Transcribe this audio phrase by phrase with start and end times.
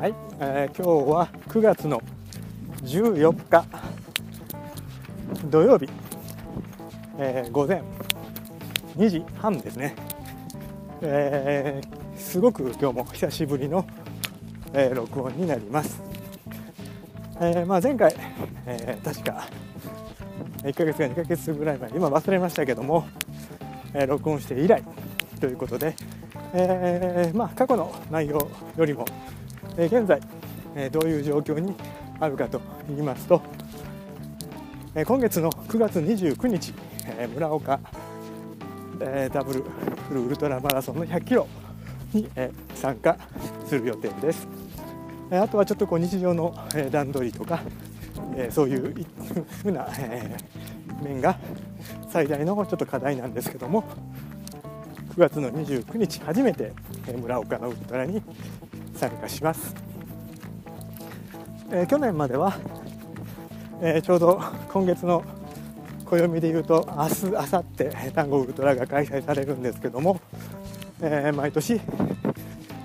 [0.00, 2.02] はい、えー、今日は9月の
[2.84, 3.66] 14日
[5.50, 5.90] 土曜日、
[7.18, 7.82] えー、午前
[8.96, 9.94] 2時半ですね、
[11.02, 13.86] えー、すごく今日も久しぶりの、
[14.72, 16.02] えー、録音になります、
[17.38, 18.16] えまあ、前回、
[18.64, 19.48] え確か
[20.62, 23.06] 1ヶ月か2ヶ月ぐらい前今忘れましたけども、
[23.92, 24.82] え録音して以来
[25.40, 25.94] ということで、
[26.54, 28.48] えまあ、過去の内容
[28.78, 29.04] よりも
[29.80, 30.20] え現在、
[30.76, 31.74] えどういう状況に
[32.20, 33.40] あるかと言いますと、
[34.94, 36.74] え今月の9月29日、
[37.06, 37.80] え村岡、
[39.00, 39.64] えダブル
[40.06, 41.48] フルウルトラマラソンの100キロ
[42.12, 43.16] に、え参加
[43.66, 44.46] する予定です。
[45.30, 47.60] えあとはちょっとこう日常の、え段取りとか、
[48.36, 49.06] えそういう
[49.62, 50.36] ふうな、え
[51.02, 51.38] 面が
[52.10, 53.84] 最大のちょっと課題なんですけども
[55.16, 56.74] 9月の29日初めて
[57.16, 58.20] 村岡のウルトラに
[59.00, 59.74] 参加します、
[61.70, 62.58] えー、去年までは、
[63.80, 64.38] えー、ちょうど
[64.70, 65.24] 今月の
[66.04, 70.20] 暦でいうと明日明後日単語ウルトラが開催されるんですけども、
[71.00, 71.80] えー、毎年、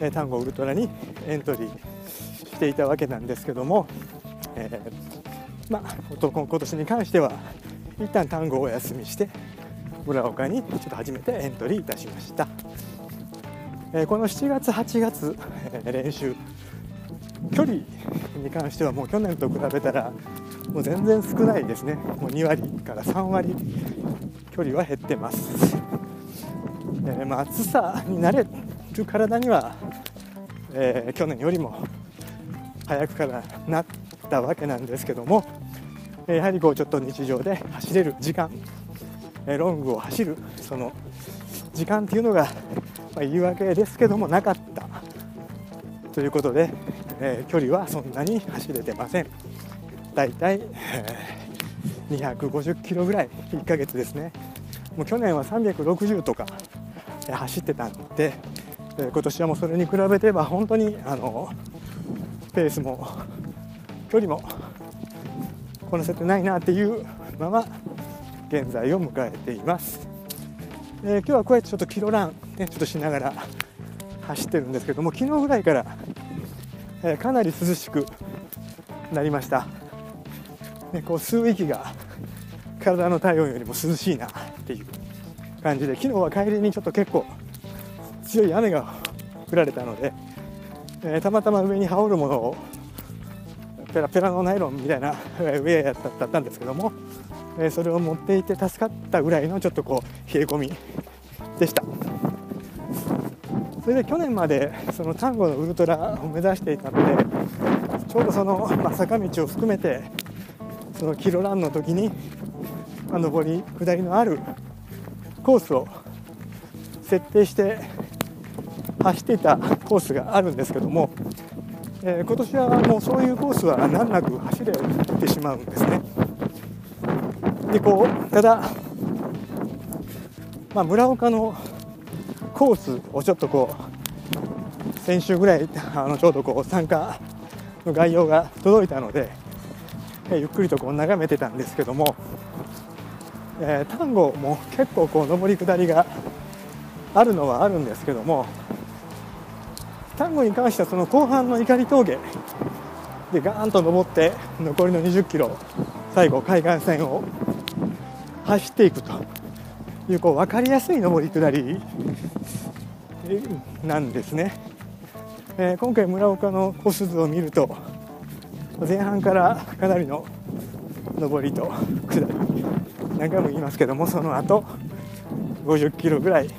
[0.00, 0.88] え単語ウルトラに
[1.28, 1.68] エントリー
[2.08, 3.86] していたわけなんですけども、
[4.56, 4.80] え
[5.68, 7.30] まあ今年に関しては
[8.00, 9.28] 一旦単語をお休みして
[10.06, 12.48] 村岡にちょっと初めてエントリーいたしました。
[13.92, 15.36] えこの7月8月、
[15.84, 16.34] え練習
[17.52, 17.78] 距離
[18.36, 20.12] に関してはもう去年と比べたら
[20.72, 21.94] もう全然少ないですね。
[21.94, 23.56] もう2割から3割
[24.50, 25.76] 距離は減ってます、
[27.06, 28.46] えー、まあ、暑さに慣れ
[28.92, 29.74] る体には、
[30.72, 31.86] えー、去年よりも
[32.86, 33.86] 早くからなっ
[34.28, 35.44] たわけなんですけども
[36.26, 38.50] やはりこうちょっと日常で走れる時間
[39.46, 40.92] ロングを走るその
[41.72, 42.46] 時間っていうのが
[43.14, 44.88] まあ、言い訳ですけどもなかった。
[46.12, 46.70] ということで、
[47.20, 49.26] えー、距離はそんなに走れてません。
[50.14, 50.60] だいたい、
[50.94, 54.32] えー、250キロぐらい1ヶ月ですね。
[54.96, 56.46] もう去年は360とか
[57.30, 58.32] 走ってたんで、
[58.98, 61.48] えー、今年はもうそれに比べてば本当にあの
[62.52, 63.08] ペースも
[64.10, 64.42] 距離も
[65.90, 67.06] こなせてないなっていう
[67.38, 67.64] まま
[68.48, 70.06] 現在を迎えています、
[71.04, 73.32] えー、今日はこうやってちょっとキロランね、ちょっとしながら
[74.28, 75.96] 走ってるんですけども昨日ぐらいから、
[77.02, 78.04] えー、かなり涼しく
[79.14, 79.66] なりました、
[80.92, 81.94] ね、こう吸う息が
[82.78, 84.30] 体の体温よりも涼しいなっ
[84.66, 84.86] ていう
[85.62, 87.24] 感じで昨日は帰りにちょっと結構
[88.24, 88.92] 強い雨が
[89.50, 90.12] 降られたので、
[91.02, 92.56] えー、たまたま上に羽織るものを
[93.94, 96.92] ペラペラのナイロンみたいなウェアやったんですけども、
[97.58, 100.72] えー、それを持っていて助かったぐらいのちょっとこう冷え込み
[101.58, 102.29] でした。
[103.82, 107.24] それで去年までその丹後のウルトラを目指していたので
[108.08, 110.02] ちょうどその、まあ、坂道を含めて
[110.98, 112.10] そのキロランの時に、
[113.08, 114.38] まあ、上り下りのある
[115.42, 115.88] コースを
[117.02, 117.78] 設定して
[119.02, 121.10] 走っていたコースがあるんですけども、
[122.02, 126.00] えー、今年はもうそういうコースは難なく走れてしまうんですね。
[127.72, 128.70] でこうただ、
[130.74, 131.56] まあ、村岡の
[132.60, 133.74] コースをちょっとこ
[134.94, 135.66] う先週ぐらい
[135.96, 137.18] あのちょうどこう参加
[137.86, 139.30] の概要が届いたので、
[140.30, 142.14] ゆっくりとこう眺めてたんですけども、
[143.62, 146.04] えー、単語も結構こう上り下りが
[147.14, 148.44] あるのはあるんですけども
[150.18, 152.18] 単語に関してはその後半の怒り峠
[153.32, 155.56] でガーンと登って残りの20キロ
[156.14, 157.24] 最後海岸線を
[158.44, 159.12] 走っていくと
[160.10, 161.80] いうこう分かりやすい上り下り
[163.84, 164.52] なんですね、
[165.56, 167.76] えー、今回村岡のコース図を見ると
[168.80, 170.26] 前半からかなりの
[171.16, 171.70] 上りと
[172.08, 172.26] 下り
[173.18, 174.64] 何回も言いますけどもその後
[175.64, 176.50] 50キロぐらい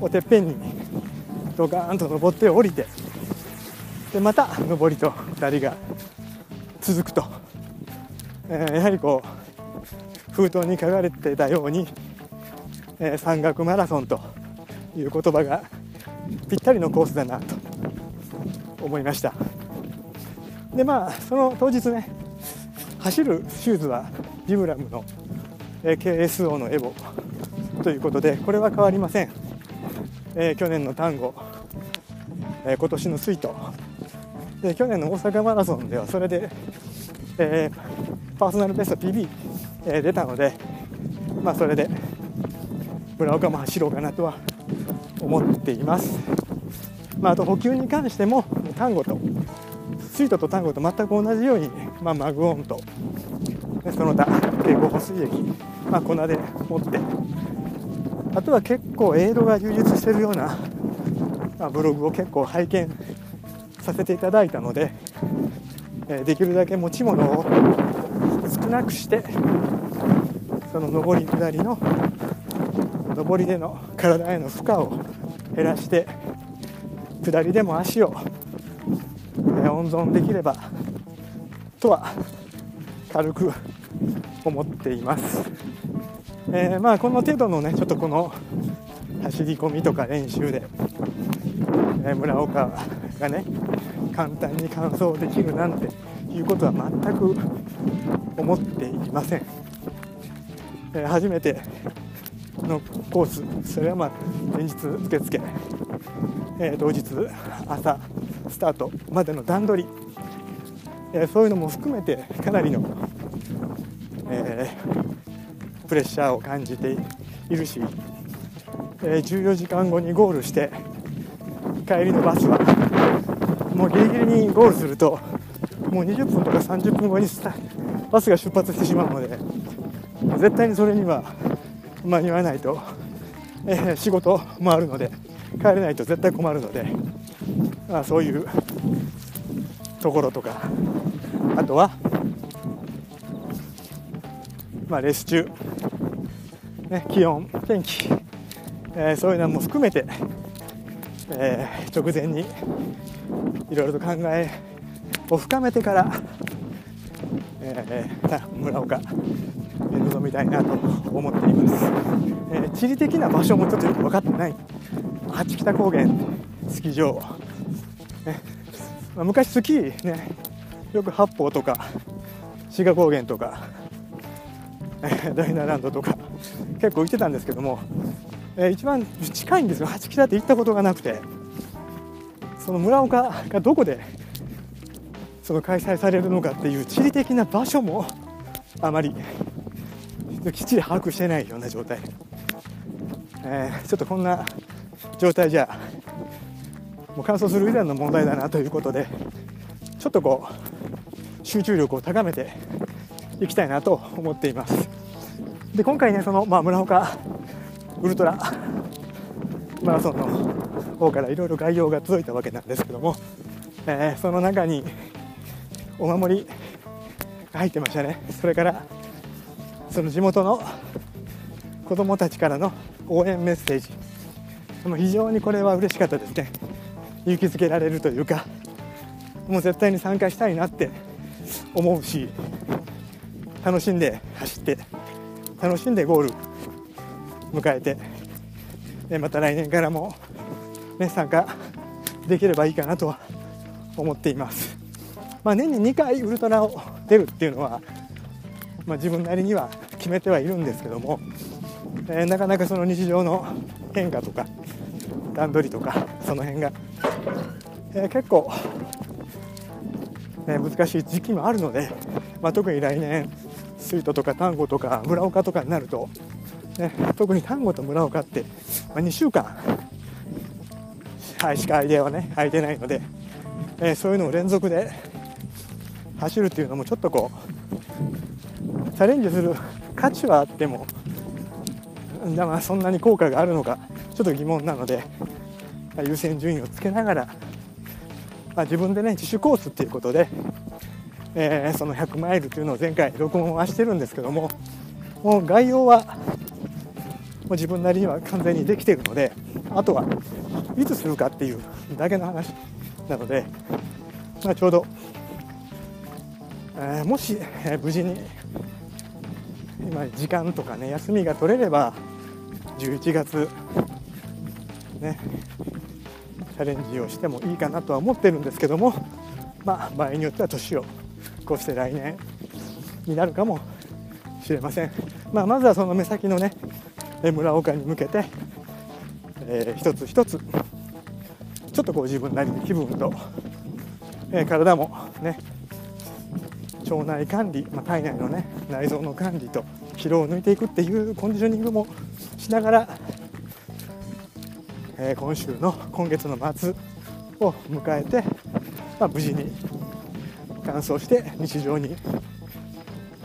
[0.00, 0.56] をてっぺんに
[1.56, 2.86] ドカーンと登って降りて
[4.14, 5.76] でまた上りと下りが
[6.80, 7.24] 続くと、
[8.48, 9.22] えー、やはりこ
[10.30, 11.86] う封筒に書かれてたように、
[12.98, 14.20] えー、山岳マラソンと
[14.96, 15.62] いう言葉が
[16.48, 17.56] ぴったりのコースだなと
[18.82, 19.32] 思いました。
[20.74, 22.08] でまあその当日ね
[22.98, 24.08] 走るシューズは
[24.46, 25.04] ビブラムの
[25.82, 26.92] KSO のエボ
[27.82, 29.30] ということでこれは変わりません、
[30.36, 31.34] えー、去年の単語、
[32.64, 33.54] えー、今年のスイート。
[34.62, 36.48] で去年の大阪マラソンではそれで、
[37.36, 39.28] えー、パーソナルベスト PB、
[39.86, 40.52] え出たので
[41.42, 41.90] まあそれで
[43.18, 44.36] 村岡も走ろうかなとは
[45.22, 46.18] 思っています、
[47.20, 48.42] まあ、あと補給に関しても
[48.76, 49.18] 単語と
[50.12, 51.70] スイートと単語と全く同じように、
[52.02, 52.80] まあ、マグオンと
[53.94, 55.32] その他蛍光補水液、
[55.90, 56.38] まあ、粉で
[56.68, 56.98] 持って
[58.34, 60.58] あとは結構エイドが充実してるような、
[61.58, 62.90] まあ、ブログを結構拝見
[63.80, 64.92] させていただいたので、
[66.08, 69.24] え、できるだけ持ち物を少なくして
[70.70, 71.78] その上り下りの
[73.14, 75.04] 上りでの体への負荷を
[75.54, 76.06] 減らして
[77.24, 78.14] 下りでも足を
[79.38, 80.56] 温存できれば
[81.78, 82.12] とは
[83.12, 83.52] 軽く
[84.44, 85.42] 思っています、
[86.52, 88.32] えー、まあこの程度のねちょっとこの
[89.22, 90.62] 走り込みとか練習で、
[92.04, 92.70] えー、村岡
[93.18, 93.44] がね
[94.14, 95.88] 簡単に完走できるなんて
[96.32, 97.36] いうことは全く
[98.36, 99.46] 思っていません、
[100.94, 101.60] えー、初めて
[102.62, 102.80] の
[103.10, 104.10] コースそれはまあ
[104.54, 105.40] 前日受付、
[106.58, 107.02] えー、当日
[107.66, 107.98] 朝
[108.48, 109.88] スタートまでの段取り、
[111.12, 112.84] えー、そういうのも含めてかなりの、
[114.30, 116.96] えー、プレッシャーを感じて
[117.50, 117.80] いるし、
[119.02, 120.70] え14時間後にゴールして
[121.86, 122.58] 帰りのバスは
[123.74, 125.18] もうギリギリにゴールすると
[125.90, 127.26] もう20分とか30分後に
[128.10, 129.38] バスが出発してしまうので
[130.38, 131.24] 絶対にそれには
[132.04, 132.80] 間に合わないと、
[133.66, 135.10] えー、仕事もあるので
[135.58, 136.84] 帰れないと絶対困るので、
[137.88, 138.46] まあ、そういう
[140.00, 140.62] ところとか
[141.56, 141.92] あとは、
[144.88, 145.48] まあ、レース中、
[146.88, 148.08] ね、気温天気、
[148.96, 150.04] えー、そういうのも含めて、
[151.30, 152.46] えー、直前に
[153.70, 154.50] いろいろと考え
[155.30, 156.12] を深めてから、
[157.60, 159.00] えー、村岡。
[159.78, 161.84] 臨みたいなと思っています、
[162.52, 164.54] えー、地理的な場所もちょっとよく分かってない。
[165.30, 166.06] 八北高原
[166.68, 167.14] スキー場、
[168.26, 168.40] ね
[169.16, 170.30] まあ、昔スキーね
[170.92, 171.86] よく八方とか
[172.68, 173.66] 志賀高原とか、
[175.02, 176.16] え、ダイナランドとか
[176.80, 177.78] 結構行ってたんですけども、
[178.56, 179.86] えー、一番近いんですよ。
[179.86, 181.20] 八北って行ったことがなくて
[182.58, 184.00] その村岡がどこで
[185.42, 188.06] その開催されるのかっていう地理的な場所も
[188.80, 189.14] あまり
[190.50, 191.98] きっちり把握してないような状態、
[193.44, 194.44] えー、ちょっとこんな
[195.18, 195.78] 状態じゃ
[197.16, 199.06] もう乾燥する以前の問題だなということで
[199.98, 202.52] ちょっとこう集中力を高めて
[203.40, 204.88] いきたいなと思っています。
[205.74, 207.16] で今回ねその、まあ、村岡
[208.00, 208.36] ウルトラ
[209.82, 210.26] マラソンの
[210.98, 213.16] 方からいろいろ概要が届いたわけなんですけども、
[213.86, 214.84] えー、その中に
[215.98, 216.46] お守り
[217.52, 218.20] が入ってましたね。
[218.40, 218.84] それから
[219.92, 220.62] その地元の
[221.84, 222.72] 子どもたちからの
[223.06, 223.88] 応援メッセージ。
[224.88, 226.50] も非常にこれは嬉しかったですね。
[227.24, 228.44] 勇気づけられるというか
[229.46, 230.90] もう絶対に参加したいなって
[231.74, 232.28] 思うし
[233.64, 234.78] 楽しんで走って
[235.60, 236.30] 楽しんでゴール
[237.52, 240.14] 迎えてまた来年からも、
[240.98, 241.46] ね、参加
[242.26, 243.20] できればいいかなとは
[243.96, 244.76] 思っています。
[245.44, 247.82] まあ、年に2回ウルトラを出るっていうのは、
[248.86, 249.68] まあ、自分なりには
[249.98, 251.20] 決めてはいるんですけども、
[252.08, 253.46] えー、なかなかその日常の
[253.94, 254.46] 変化とか
[255.34, 256.72] 段取りとかその辺が、
[257.94, 258.50] えー、結構、
[260.46, 261.90] ね、難しい時期もあるので、
[262.40, 263.30] まあ、特に来年
[263.78, 266.08] スイートとか丹後とか村岡とかになると、
[266.78, 268.42] ね、特に丹後と村岡って、
[268.88, 269.44] まあ、2週間、
[271.38, 273.00] はい、しかアイデアはね空いてないので、
[273.78, 274.90] えー、そういうのを連続で
[276.18, 277.51] 走るっていうのもちょっとこう
[278.94, 279.54] チャレンジする
[279.94, 280.86] 価値はあっても
[282.36, 283.78] だまあそんなに効果があるのか
[284.14, 285.04] ちょっと疑問なので
[286.06, 287.26] 優先順位をつけながら、
[288.54, 290.28] まあ、自分でね自主コースっていうことで、
[291.34, 294.50] えー、その100マイルというのを前回録音はしてるんですけども
[295.22, 296.04] もう概要はも
[297.50, 299.32] う自分なりには完全にできているので
[299.74, 300.04] あとは
[300.76, 301.60] いつするかっていう
[301.96, 302.54] だけの話
[303.08, 303.44] なので、
[304.44, 304.86] まあ、ちょうど
[306.84, 308.16] えー、もし、えー、無事に
[309.92, 311.92] 今時間とかね休みが取れれば
[312.78, 313.46] 11月
[315.00, 315.20] ね
[316.54, 318.94] チャレンジをしてもいいかなとは思ってるんですけども
[319.66, 320.84] まあ場合によっては年を
[321.44, 322.16] 越して来年
[323.04, 323.60] になるかも
[324.42, 324.92] しれません、
[325.30, 326.52] まあ、まずはその目先のね
[327.22, 328.24] 村岡に向けて、
[329.46, 333.12] えー、一つ一つちょっとこう自分なりに気分と、
[334.30, 335.38] えー、体もね
[336.90, 339.64] 腸内管理、まあ、体内のね内臓の管理と
[339.96, 341.86] 疲労を抜いていくっていうコンディショニングも
[342.38, 342.98] しながら、
[344.98, 346.74] えー、今週の今月の末
[347.40, 348.22] を迎えて、
[348.98, 349.50] まあ、無事に
[350.64, 351.96] 乾燥して日常に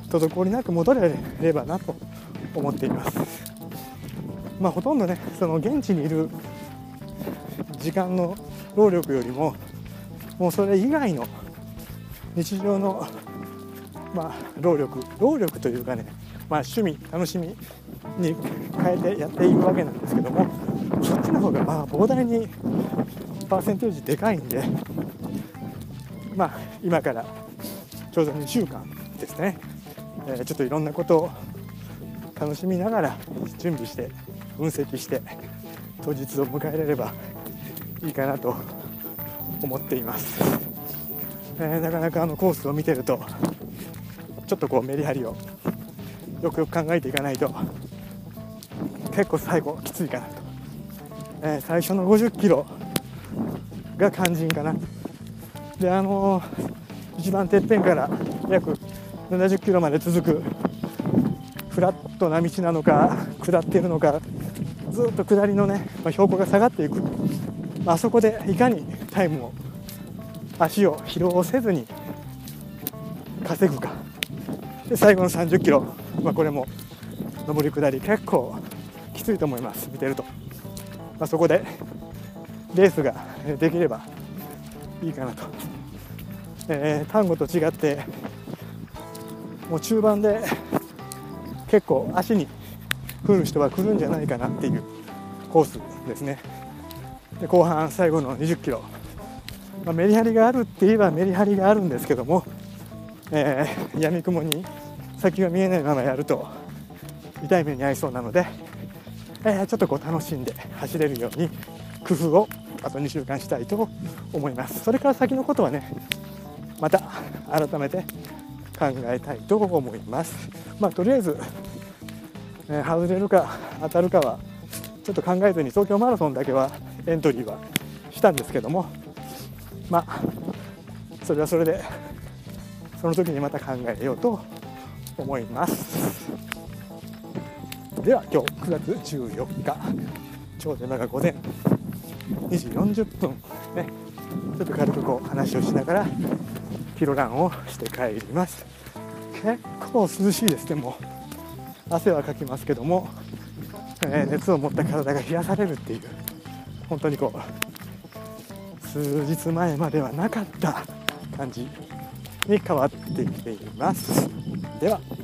[0.10, 1.96] 滞りなく戻れればなと
[2.56, 3.18] 思っています
[4.60, 6.30] まあほとんどねその現地にいる
[7.80, 8.36] 時間の
[8.76, 9.56] 労力よりも
[10.40, 11.28] もうそれ以外の
[12.36, 13.08] 日常の
[14.14, 16.06] まあ労力労力というかね
[16.50, 17.48] まあ趣味楽しみ
[18.18, 18.36] に
[18.84, 20.48] 変えてやっていくわけなんですけども
[21.04, 22.48] そっちの方がまあ膨大に
[23.50, 24.64] パーセンテージでかいんで
[26.36, 27.26] まあ今から
[28.12, 28.90] ちょうど2週間
[29.20, 29.58] ですね、
[30.28, 31.30] えー、ちょっといろんなことを
[32.40, 33.18] 楽しみながら
[33.58, 34.10] 準備して
[34.58, 35.22] 分析して
[36.04, 37.14] 当日を迎えられれば
[38.04, 38.56] いいかなと
[39.62, 40.42] 思っています、
[41.60, 43.20] えー、なかなかあのコースを見てると
[44.46, 45.36] ちょっとこうメリハリを
[46.42, 47.54] よくよく考えていかないと。
[49.12, 50.34] 結構最後きついかなと、
[51.42, 52.68] えー、最初の50キロ
[53.98, 54.76] が肝心かな。
[55.80, 58.10] であのー、一番てっぺんから
[58.50, 58.78] 約
[59.32, 60.44] 70キロまで続く
[61.70, 64.20] フラットな道なのか下っているのか
[64.92, 67.02] ずっと下りのね、まあ、標高が下がっていく、
[67.84, 69.54] まあ、あそこでいかにタイムを
[70.60, 71.88] 足を疲労せずに
[73.44, 73.94] 稼ぐか。
[74.88, 75.86] で最後の30キロ、
[76.24, 76.68] まあ、これも
[77.48, 78.56] 上り下り結構
[79.14, 80.30] きついと思います見てると、ま
[81.22, 81.64] あ、そこで
[82.76, 83.14] レースが
[83.60, 84.02] できれば
[85.02, 85.44] いいかなと、
[86.70, 88.04] えー、単語と違って
[89.70, 90.42] もう中盤で
[91.70, 92.48] 結構足に
[93.26, 94.84] 来る人は来るんじゃないかなっていう
[95.52, 96.40] コースですね。
[97.42, 98.82] で後半最後の20キロ、
[99.86, 102.44] まあ、メリハリがあるって言えばメリハリがあるんですけども、
[103.32, 104.66] えー、闇雲に
[105.18, 106.48] 先が見えないままやると
[107.44, 108.46] 痛い目に遭いそうなので、
[109.44, 111.50] えー、ちょっとこう楽しんで走れるように
[112.08, 112.48] 工夫を
[112.84, 113.90] あと2週間したいと
[114.32, 114.84] 思います。
[114.84, 115.92] それから先のことはね
[116.80, 117.00] また
[117.52, 117.98] 改めて
[118.78, 120.50] 考えたいと思います。
[120.80, 121.38] まあとりあえず、
[122.70, 124.40] えー、外れるか当たるかは
[125.04, 126.70] ちょっと考えずに東京マラソンだけは
[127.06, 127.58] エントリーは
[128.12, 128.86] したんですけども
[129.90, 130.22] まあ
[131.24, 131.84] それはそれで
[133.02, 134.40] その時にまた考えようと
[135.18, 136.32] 思います。
[138.04, 139.76] では今日9月14日
[140.60, 141.34] ちょうど今が午前
[142.50, 143.32] 2時40分
[143.76, 143.88] ね
[144.58, 146.06] ちょっと軽くこう話をしながら
[146.96, 148.66] ピロランをして帰ります。
[149.42, 149.60] 結
[149.92, 151.18] 構涼しいですねもう。
[151.90, 153.08] 汗はかきますけども、
[154.06, 156.02] えー、熱を持った体が冷やされるっていう
[156.90, 160.84] 本当にこう数日前まではなかった
[161.36, 161.68] 感じ
[162.48, 164.30] に変わってきています。
[164.80, 165.17] では。